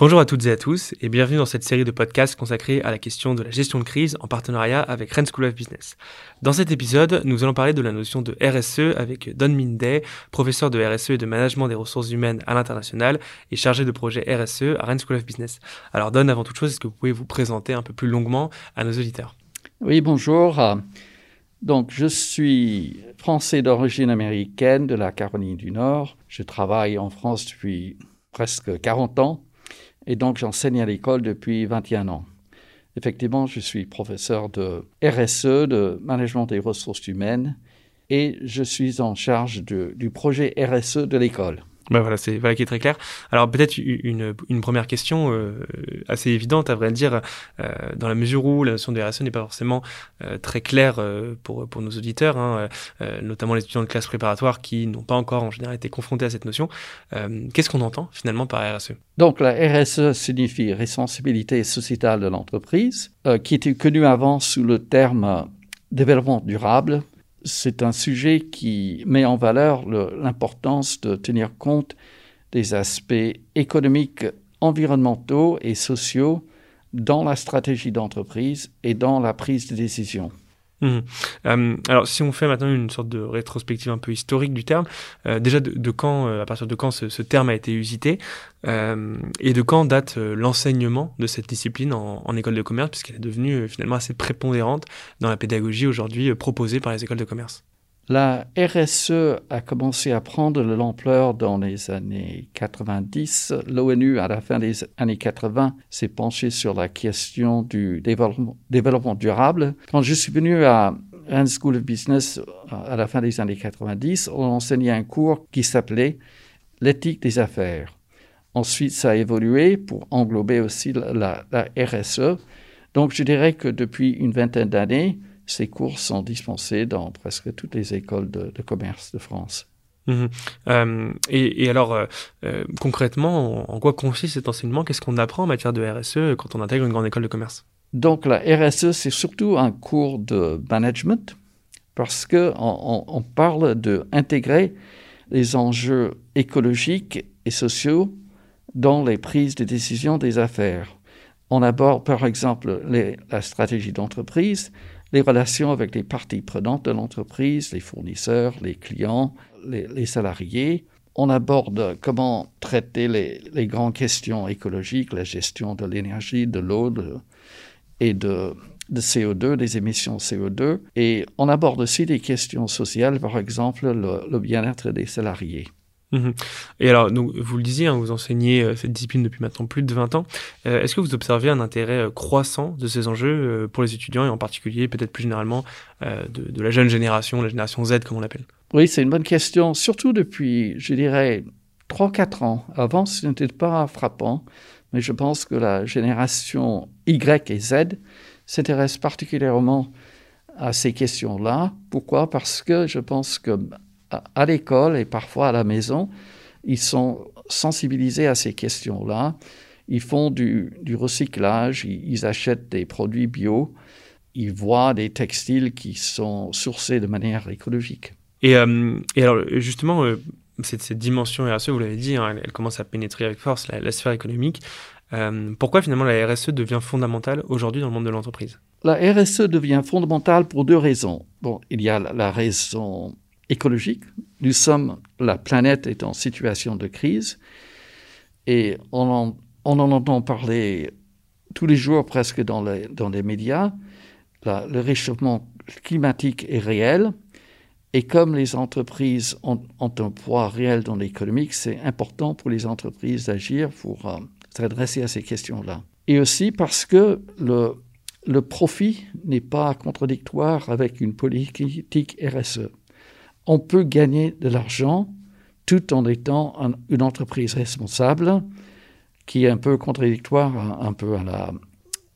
[0.00, 2.92] Bonjour à toutes et à tous et bienvenue dans cette série de podcasts consacrée à
[2.92, 5.96] la question de la gestion de crise en partenariat avec Rennes School of Business.
[6.40, 10.70] Dans cet épisode, nous allons parler de la notion de RSE avec Don Minday, professeur
[10.70, 13.18] de RSE et de management des ressources humaines à l'international
[13.50, 15.58] et chargé de projet RSE à Rennes School of Business.
[15.92, 18.50] Alors Don, avant toute chose, est-ce que vous pouvez vous présenter un peu plus longuement
[18.76, 19.34] à nos auditeurs?
[19.80, 20.60] Oui, bonjour.
[21.60, 26.16] Donc, je suis français d'origine américaine de la Caroline du Nord.
[26.28, 27.96] Je travaille en France depuis
[28.30, 29.42] presque 40 ans
[30.08, 32.24] et donc j'enseigne à l'école depuis 21 ans.
[32.96, 37.56] Effectivement, je suis professeur de RSE, de management des ressources humaines,
[38.10, 41.62] et je suis en charge du projet RSE de l'école.
[41.90, 42.96] Ben voilà, c'est voilà qui est très clair.
[43.32, 45.66] Alors peut-être une, une, première question euh,
[46.08, 47.22] assez évidente, à vrai dire,
[47.60, 49.82] euh, dans la mesure où la notion de RSE n'est pas forcément
[50.24, 52.68] euh, très claire euh, pour, pour nos auditeurs, hein,
[53.00, 56.24] euh, notamment les étudiants de classe préparatoire qui n'ont pas encore en général été confrontés
[56.24, 56.68] à cette notion.
[57.54, 63.12] Qu'est-ce qu'on entend finalement par RSE Donc la RSE signifie responsabilité sociétale de l'entreprise,
[63.44, 65.48] qui était connue avant sous le terme
[65.90, 67.02] développement durable
[67.48, 71.96] c'est un sujet qui met en valeur l'importance de tenir compte
[72.52, 74.26] des aspects économiques,
[74.60, 76.46] environnementaux et sociaux
[76.92, 80.30] dans la stratégie d'entreprise et dans la prise de décision.
[80.80, 80.98] Mmh.
[81.46, 84.86] Euh, alors, si on fait maintenant une sorte de rétrospective un peu historique du terme,
[85.26, 88.18] euh, déjà de, quand, euh, à partir de quand ce, terme a été usité,
[88.64, 93.68] et de quand date l'enseignement de cette discipline en école de commerce, puisqu'elle est devenue
[93.68, 94.84] finalement assez prépondérante
[95.20, 97.64] dans la pédagogie aujourd'hui proposée par les écoles de commerce?
[98.10, 99.12] La RSE
[99.50, 103.52] a commencé à prendre de l'ampleur dans les années 90.
[103.66, 109.74] L'ONU, à la fin des années 80, s'est penché sur la question du développement, durable.
[109.92, 114.30] Quand je suis venu à Rennes School of Business à la fin des années 90,
[114.32, 116.18] on enseignait un cours qui s'appelait
[116.80, 117.94] l'éthique des affaires.
[118.54, 121.44] Ensuite, ça a évolué pour englober aussi la
[121.76, 122.38] RSE.
[122.94, 127.74] Donc, je dirais que depuis une vingtaine d'années, ces cours sont dispensés dans presque toutes
[127.74, 129.66] les écoles de, commerce de France.
[130.06, 130.28] Mhm.
[130.68, 132.06] Euh, et, alors, euh,
[132.44, 134.84] euh, concrètement, en, quoi consiste cet enseignement?
[134.84, 137.66] Qu'est-ce qu'on apprend en matière de RSE quand on intègre une grande école de commerce?
[137.92, 141.36] Donc, la RSE, c'est surtout un cours de management
[141.94, 144.74] parce qu'on on, parle d'intégrer
[145.30, 148.14] les enjeux écologiques et sociaux
[148.74, 150.96] dans les prises de décision des affaires.
[151.50, 152.82] On aborde par exemple
[153.30, 154.70] la stratégie d'entreprise,
[155.12, 159.34] les relations avec les parties prenantes de l'entreprise, les fournisseurs, les clients,
[159.66, 160.86] les, salariés.
[161.14, 166.92] On aborde comment traiter les, grandes questions écologiques, la gestion de l'énergie, de l'eau
[168.00, 168.54] et de,
[168.92, 170.80] CO2, des émissions CO2.
[170.94, 175.66] Et on aborde aussi des questions sociales, par exemple le bien-être des salariés.
[176.12, 176.32] Mhm.
[176.80, 179.82] Et alors, donc, vous le disiez, hein, vous enseignez euh, cette discipline depuis maintenant plus
[179.82, 180.24] de 20 ans.
[180.66, 184.24] Euh, est-ce que vous observez un intérêt euh, croissant de ces enjeux pour les étudiants
[184.24, 185.64] et en particulier, peut-être plus généralement,
[186.00, 188.44] de, de, la jeune génération, la génération Z, comme on l'appelle?
[188.72, 191.44] Oui, c'est une bonne question, surtout depuis, je dirais,
[191.88, 192.64] 3-4 ans.
[192.74, 194.44] Avant, ce n'était pas frappant,
[194.92, 197.98] mais je pense que la génération Y et Z
[198.46, 199.92] s'intéresse particulièrement
[200.56, 201.72] à ces questions-là.
[201.90, 202.30] Pourquoi?
[202.30, 203.58] Parce que je pense que
[204.10, 206.08] à, l'école et parfois à la maison,
[206.64, 209.36] ils sont sensibilisés à ces questions-là.
[209.88, 213.72] Ils font du, recyclage, ils, achètent des produits bio,
[214.34, 218.12] ils voient des textiles qui sont sourcés de manière écologique.
[218.42, 220.20] Et, euh, alors justement, euh,
[220.62, 224.12] cette, dimension RSE, vous l'avez dit, hein, elle, commence à pénétrer avec force la, sphère
[224.12, 224.60] économique.
[225.14, 228.60] Euh, pourquoi finalement la RSE devient fondamentale aujourd'hui dans le monde de l'entreprise?
[228.84, 231.24] La RSE devient fondamentale pour deux raisons.
[231.40, 233.16] Bon, il y a la raison
[233.48, 234.04] écologique.
[234.40, 237.38] Nous sommes, la planète est en situation de crise
[238.46, 240.90] et on en, entend parler
[241.54, 243.72] tous les jours presque dans les, médias.
[244.44, 245.48] le réchauffement
[245.82, 247.12] climatique est réel
[247.94, 253.26] et comme les entreprises ont, un poids réel dans l'économie, c'est important pour les entreprises
[253.26, 254.18] d'agir pour euh,
[254.54, 255.82] s'adresser à ces questions-là.
[256.06, 262.68] Et aussi parce que le profit n'est pas contradictoire avec une politique RSE
[263.48, 265.08] on peut gagner de l'argent
[265.66, 266.54] tout en étant
[266.88, 268.42] une entreprise responsable,
[269.26, 271.52] qui est un peu contradictoire un, peu à la,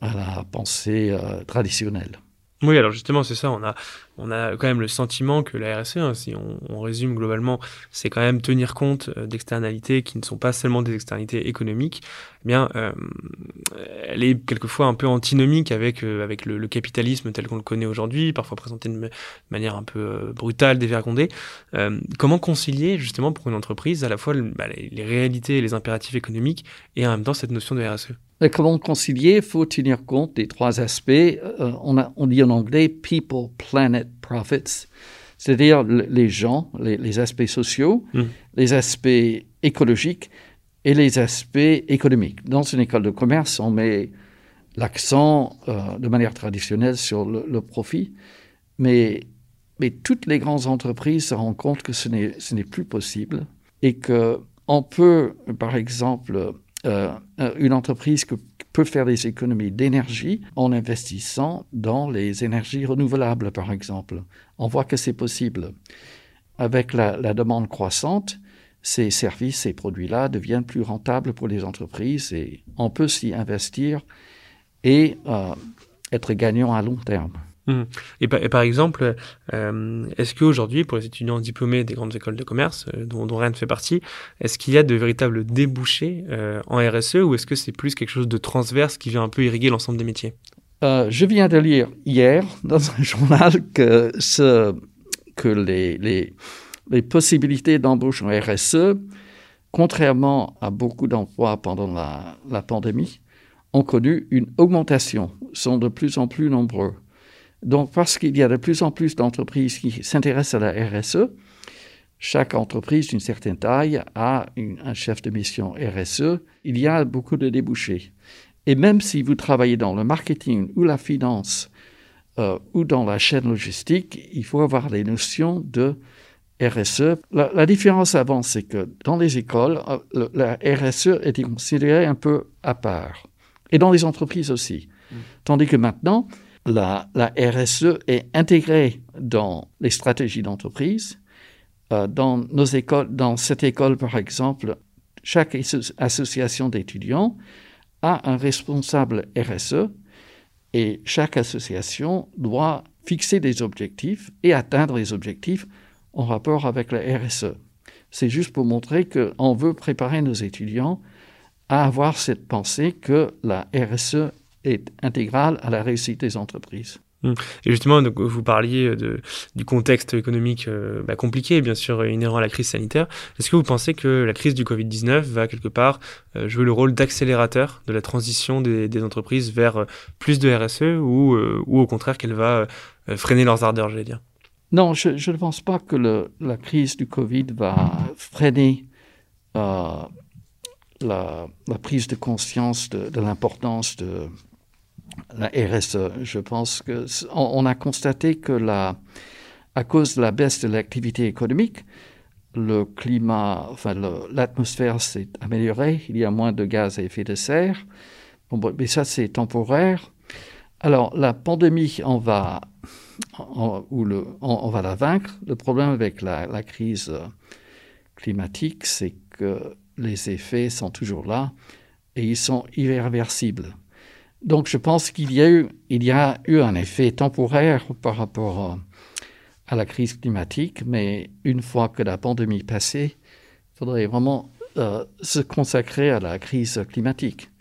[0.01, 2.19] à la pensée euh, traditionnelle.
[2.63, 3.51] Oui, alors justement, c'est ça.
[3.51, 3.75] On a
[4.19, 7.59] on a quand même le sentiment que la RSE, hein, si on, résume globalement,
[7.91, 12.03] c'est quand même tenir compte euh, d'externalités qui ne sont pas seulement des externalités économiques,
[12.45, 12.93] eh bien, euh,
[14.13, 17.87] elle est quelquefois un peu antinomique avec, euh, avec le, capitalisme tel qu'on le connaît
[17.87, 19.11] aujourd'hui, parfois présenté de
[19.51, 21.29] manière un peu brutale, dévergondée.
[22.19, 26.15] comment concilier justement pour une entreprise à la fois bah, les réalités et les impératifs
[26.15, 26.65] économiques
[26.97, 28.13] et en même temps cette notion de RSE
[28.49, 29.37] comment concilier?
[29.37, 31.11] Il faut tenir compte des trois aspects.
[31.11, 34.89] Euh, on, a, on, dit en anglais people, planet, profits,
[35.39, 38.23] c'est-à-dire les gens, les, aspects sociaux, hmm.
[38.57, 40.31] les aspects écologiques
[40.85, 42.45] et les aspects économiques.
[42.45, 44.11] Dans une école de commerce, on met
[44.77, 48.13] l'accent euh, de manière traditionnelle sur le, profit,
[48.79, 49.21] mais,
[50.05, 53.47] toutes les grandes entreprises se rendent compte que ce n'est plus possible
[53.83, 56.55] et qu'on peut, par exemple,
[56.87, 57.13] euh,
[57.59, 58.37] une entreprise que
[58.73, 64.23] peut faire des économies d'énergie en investissant dans les énergies renouvelables, par exemple.
[64.59, 65.75] On voit que c'est possible.
[66.59, 68.39] Avec la, demande croissante,
[68.83, 74.01] ces services, ces produits-là deviennent plus rentables pour les entreprises et on peut s'y investir
[74.85, 75.55] et euh,
[76.11, 77.33] être gagnant à long terme.
[77.69, 77.83] Mmh.
[78.21, 79.15] Et, par, exemple,
[79.55, 83.37] euh, est-ce qu'aujourd'hui, pour les étudiants diplômés des grandes écoles de commerce, euh, dont, dont
[83.37, 84.01] Rennes fait partie,
[84.41, 86.25] est-ce qu'il y a de véritables débouchés
[86.67, 89.45] en RSE ou est-ce que c'est plus quelque chose de transverse qui vient un peu
[89.45, 90.35] irriguer l'ensemble des métiers?
[90.83, 94.75] Je viens de lire hier dans un journal que, ce,
[95.37, 96.35] que les, les,
[96.93, 98.95] les possibilités d'embauche en RSE,
[99.73, 103.21] contrairement à beaucoup d'emplois pendant la, pandémie,
[103.73, 106.95] ont connu une augmentation, sont de plus en plus nombreux.
[107.63, 111.31] Donc, parce qu'il y a de plus en plus d'entreprises qui s'intéressent à la RSE,
[112.19, 116.39] chaque entreprise d'une certaine taille a un chef de mission RSE.
[116.63, 118.13] Il y a beaucoup de débouchés.
[118.67, 121.69] Et même si vous travaillez dans le marketing ou la finance
[122.39, 125.97] euh, ou dans la chaîne logistique, il faut avoir les notions de
[126.63, 127.17] RSE.
[127.33, 129.81] La, différence avant, c'est que dans les écoles,
[130.15, 133.27] euh, la RSE était considérée un peu à part.
[133.71, 134.89] Et dans les entreprises aussi.
[135.11, 135.17] Mmh.
[135.45, 136.29] Tandis que maintenant,
[136.67, 141.19] la, RSE est intégrée dans les stratégies d'entreprise.
[141.93, 144.77] Euh, dans nos écoles, dans cette école, par exemple,
[145.23, 145.57] chaque
[145.99, 147.37] association d'étudiants
[148.03, 149.89] a un responsable RSE
[150.73, 155.67] et chaque association doit fixer des objectifs et atteindre les objectifs
[156.13, 157.55] en rapport avec la RSE.
[158.11, 161.01] C'est juste pour montrer qu'on veut préparer nos étudiants
[161.69, 164.33] à avoir cette pensée que la RSE
[164.65, 166.99] est intégrale à la réussite des entreprises.
[167.25, 167.35] Hum.
[167.65, 168.95] Et justement, vous parliez
[169.55, 173.07] du contexte économique euh, bah, compliqué, bien sûr, inhérent à la crise sanitaire.
[173.39, 176.01] Est-ce que vous pensez que la crise du Covid-19 va quelque part
[176.35, 179.85] euh, jouer le rôle d'accélérateur de la transition des, entreprises vers euh,
[180.19, 181.37] plus de RSE ou,
[181.67, 182.67] ou au contraire qu'elle va
[183.17, 184.21] freiner leurs ardeurs, j'allais dire?
[184.73, 188.87] Non, je, ne pense pas que la crise du Covid va freiner
[189.55, 190.09] la,
[191.03, 191.49] la,
[191.83, 194.31] prise de conscience de, l'importance de
[195.37, 196.13] la RSE.
[196.23, 197.05] Je pense que
[197.35, 198.59] on, a constaté que
[199.75, 201.85] à cause de la baisse de l'activité économique,
[202.55, 206.03] l'atmosphère s'est améliorée.
[206.09, 207.85] Il y a moins de gaz à effet de serre.
[208.79, 210.13] Mais ça c'est temporaire.
[210.85, 212.61] Alors la pandémie, on va,
[213.39, 215.39] on, va la vaincre.
[215.47, 217.13] Le problème avec la, crise
[218.17, 221.53] climatique, c'est que les effets sont toujours là
[222.17, 223.77] et ils sont irréversibles.
[224.45, 228.17] Donc je pense qu'il y, a eu, il y a eu un effet temporaire par
[228.17, 228.77] rapport
[229.69, 235.05] à la crise climatique, mais une fois que la pandémie passée, il faudrait vraiment euh,
[235.21, 237.52] se consacrer à la crise climatique,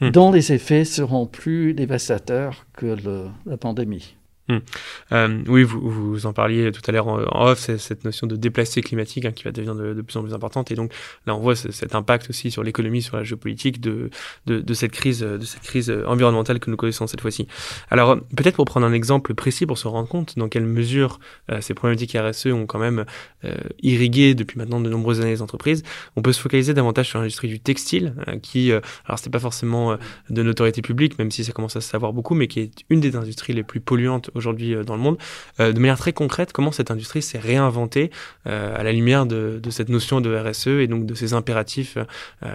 [0.00, 0.10] hmm.
[0.10, 2.96] dont les effets seront plus dévastateurs que
[3.46, 4.17] la pandémie.
[4.48, 4.58] Hmm.
[5.12, 8.80] Euh, oui, vous, en parliez tout à l'heure en, off, c'est cette notion de déplacé
[8.80, 10.70] climatique hein, qui va devenir de, plus en plus importante.
[10.70, 10.92] Et donc
[11.26, 14.10] là, on voit cet impact aussi sur l'économie, sur la géopolitique de,
[14.46, 17.46] de, cette crise, de cette crise environnementale que nous connaissons cette fois-ci.
[17.90, 21.60] Alors peut-être pour prendre un exemple précis pour se rendre compte dans quelle mesure euh,
[21.60, 23.04] ces problématiques RSE ont quand même
[23.44, 25.82] euh, irrigué depuis maintenant de nombreuses années les entreprises,
[26.16, 29.96] on peut se focaliser davantage sur l'industrie du textile, qui, alors c'est pas forcément
[30.30, 33.00] de notoriété publique, même si ça commence à se savoir beaucoup, mais qui est une
[33.00, 35.18] des industries les plus polluantes aujourd'hui euh, dans le monde.
[35.60, 38.10] Euh, de manière très concrète, comment cette industrie s'est réinventée
[38.46, 41.98] euh, à la lumière de, cette notion de RSE et donc de ces impératifs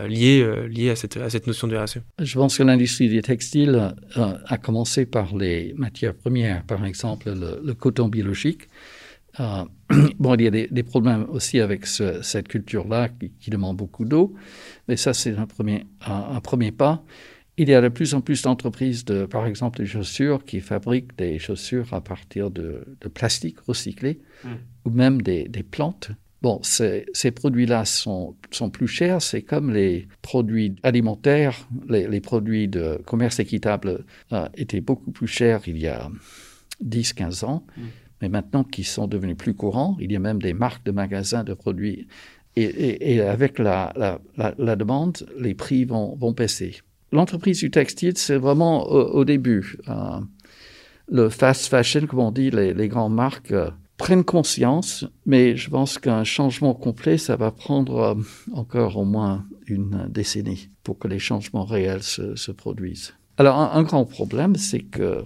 [0.07, 3.93] liés, liés à, cette, à cette notion de RSE Je pense que l'industrie du textile
[4.15, 8.67] a commencé par les matières premières, par exemple le, coton biologique.
[9.37, 13.09] bon, il y a des, problèmes aussi avec cette culture-là
[13.39, 14.33] qui, demande beaucoup d'eau,
[14.87, 17.03] mais ça, c'est un premier, un, premier pas.
[17.57, 21.15] Il y a de plus en plus d'entreprises, de, par exemple, de chaussures qui fabriquent
[21.17, 24.47] des chaussures à partir de, plastique recyclé hmm.
[24.85, 26.09] ou même des, plantes.
[26.41, 29.21] Bon, ces, produits-là sont, sont, plus chers.
[29.21, 35.61] C'est comme les produits alimentaires, les, produits de commerce équitable euh, étaient beaucoup plus chers
[35.67, 36.09] il y a
[36.83, 37.81] 10-15 ans, hmm.
[38.23, 39.95] mais maintenant qui sont devenus plus courants.
[39.99, 42.07] Il y a même des marques de magasins de produits.
[42.55, 46.81] Et, avec la, la, demande, les prix vont, vont baisser
[47.13, 49.77] l'entreprise du textile, c'est vraiment au, début.
[49.87, 50.19] Euh,
[51.07, 55.99] le fast fashion, comme on dit, les, grandes marques euh, prennent conscience, mais je pense
[55.99, 58.15] qu'un changement complet, ça va prendre euh,
[58.53, 63.13] encore au moins une décennie pour que les changements réels se, produisent.
[63.37, 65.23] Alors, un, grand problème, c'est que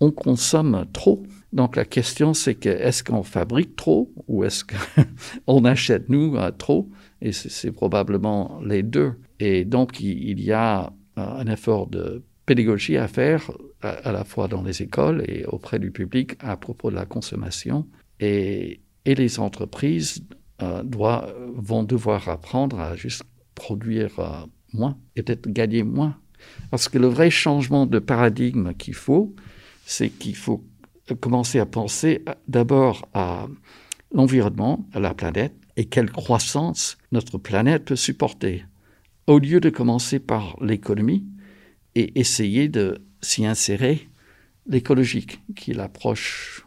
[0.00, 1.22] on consomme trop.
[1.52, 6.88] Donc, la question, c'est que est-ce qu'on fabrique trop ou est-ce qu'on achète, nous, trop?
[7.22, 9.14] Et c'est probablement les deux.
[9.40, 13.50] Et donc, il y a un effort de pédagogie à faire,
[13.82, 17.86] à, la fois dans les écoles et auprès du public à propos de la consommation.
[18.20, 20.24] Et, et les entreprises
[20.62, 20.82] euh,
[21.54, 26.16] vont devoir apprendre à juste produire euh, moins et peut-être gagner moins.
[26.70, 29.34] Parce que le vrai changement de paradigme qu'il faut,
[29.86, 30.64] c'est qu'il faut
[31.20, 33.46] commencer à penser d'abord à
[34.12, 38.64] l'environnement, à la planète, et quelle croissance notre planète peut supporter
[39.26, 41.24] au lieu de commencer par l'économie
[41.94, 44.08] et essayer de s'y insérer
[44.66, 46.66] l'écologique, qui est l'approche,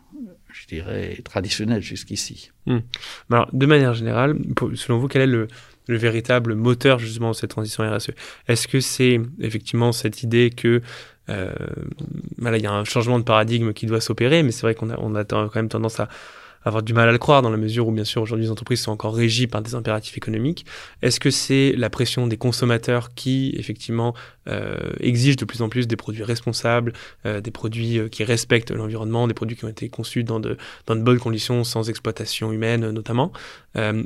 [0.51, 2.51] je dirais, traditionnelle jusqu'ici.
[2.65, 2.79] Hmm.
[3.31, 4.37] Alors, de manière générale,
[4.75, 5.47] selon vous, quel est le,
[5.89, 8.11] véritable moteur justement de cette transition RSE
[8.49, 10.81] Est-ce que c'est effectivement cette idée que
[11.29, 11.53] euh,
[12.39, 14.97] il y a un changement de paradigme qui doit s'opérer, mais c'est vrai qu'on a,
[14.99, 16.09] on a quand même tendance à
[16.67, 18.81] avoir du mal à le croire dans la mesure où, bien sûr, aujourd'hui, les entreprises
[18.81, 20.65] sont encore régies par des impératifs économiques.
[21.01, 24.13] Est-ce que c'est la pression des consommateurs qui, effectivement,
[24.47, 26.93] euh, exigent de plus en plus des produits responsables,
[27.25, 30.57] euh, des produits euh, qui respectent l'environnement, des produits qui ont été conçus dans de,
[30.85, 33.31] dans de bonnes conditions, sans exploitation humaine notamment?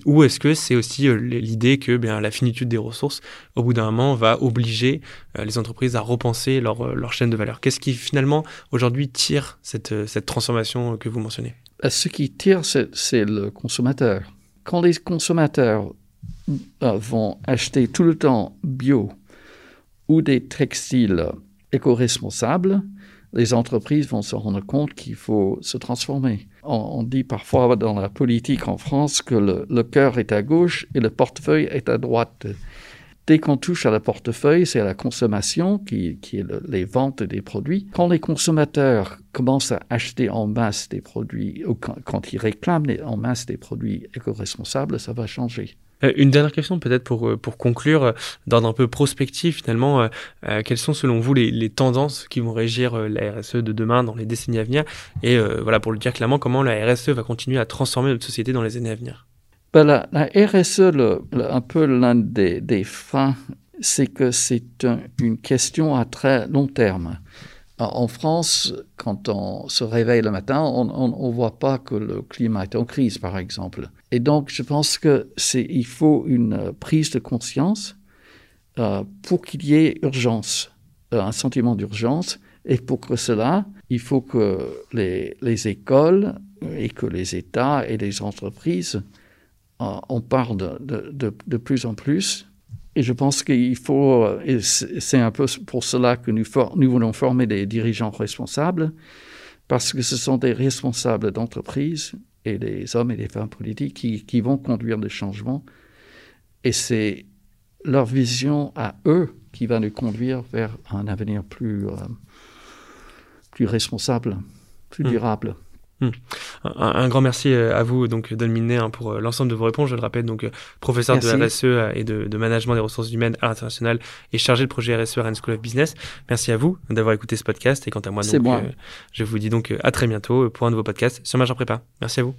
[0.05, 3.21] Ou est-ce que c'est aussi l'idée que bien, la finitude des ressources,
[3.55, 4.99] au bout d'un moment, va obliger
[5.41, 7.61] les entreprises à repenser leur, leur chaîne de valeur?
[7.61, 11.55] Qu'est-ce qui, finalement, aujourd'hui, tire cette, cette transformation que vous mentionnez?
[11.70, 14.33] euh, ce qui tire, c'est le consommateur.
[14.63, 15.93] Quand les consommateurs
[16.83, 19.11] euh, vont acheter tout le temps bio
[20.07, 21.25] ou des textiles
[21.71, 22.81] éco-responsables,
[23.33, 26.47] les entreprises vont se rendre compte qu'il faut se transformer.
[26.63, 30.99] On, dit parfois dans la politique en France que le cœur est à gauche et
[30.99, 32.45] le portefeuille est à droite.
[33.31, 37.41] Dès qu'on touche à la portefeuille, c'est à la consommation qui, est les ventes des
[37.41, 37.87] produits.
[37.93, 43.15] Quand les consommateurs commencent à acheter en masse des produits, ou quand, ils réclament en
[43.15, 45.77] masse des produits éco-responsables, ça va changer.
[46.03, 48.11] Euh, une dernière question peut-être pour, euh, pour conclure, euh,
[48.47, 50.09] d'ordre un peu prospectif finalement,
[50.65, 54.15] quelles sont selon vous les, les, tendances qui vont régir la RSE de demain dans
[54.15, 54.83] les décennies à venir?
[55.23, 58.51] Et voilà, pour le dire clairement, comment la RSE va continuer à transformer notre société
[58.51, 59.25] dans les années à venir?
[59.73, 60.81] Ben, la, RSE,
[61.33, 63.35] un peu l'un des, des freins,
[63.79, 64.85] c'est que c'est
[65.19, 67.19] une question à très long terme.
[67.79, 72.63] En France, quand on se réveille le matin, on ne voit pas que le climat
[72.63, 73.89] est en crise, par exemple.
[74.11, 77.95] Et donc, je pense qu'il faut une prise de conscience
[78.77, 80.71] euh, pour qu'il y ait urgence,
[81.13, 82.39] euh, un sentiment d'urgence.
[82.65, 84.59] Et pour que cela, il faut que
[84.93, 86.35] les, les écoles
[86.77, 89.01] et que les États et les entreprises
[90.09, 92.47] on parle de, plus en plus.
[92.95, 96.43] Et je pense qu'il faut, et c'est un peu pour cela que nous,
[96.75, 98.91] nous voulons former des dirigeants responsables,
[99.67, 104.41] parce que ce sont des responsables d'entreprise et des hommes et des femmes politiques qui,
[104.41, 105.63] vont conduire des changements.
[106.63, 107.25] Et c'est
[107.85, 111.95] leur vision à eux qui va nous conduire vers un avenir plus, euh,
[113.51, 114.37] plus responsable,
[114.89, 115.09] plus mmh.
[115.09, 115.55] durable.
[116.63, 119.65] Un, grand merci euh, à vous, donc Don Minet, hein, pour euh, l'ensemble de vos
[119.65, 119.89] réponses.
[119.89, 123.47] Je le rappelle, donc euh, professeur de RSE et de, management des ressources humaines à
[123.47, 123.99] l'international
[124.33, 125.95] et chargé de projet RSE à Rennes School of Business.
[126.29, 127.87] Merci à vous d'avoir écouté ce podcast.
[127.87, 128.63] Et quant à moi, donc,
[129.11, 131.81] je vous dis donc à très bientôt pour un nouveau podcast sur Major Prépa.
[131.99, 132.35] Merci à vous.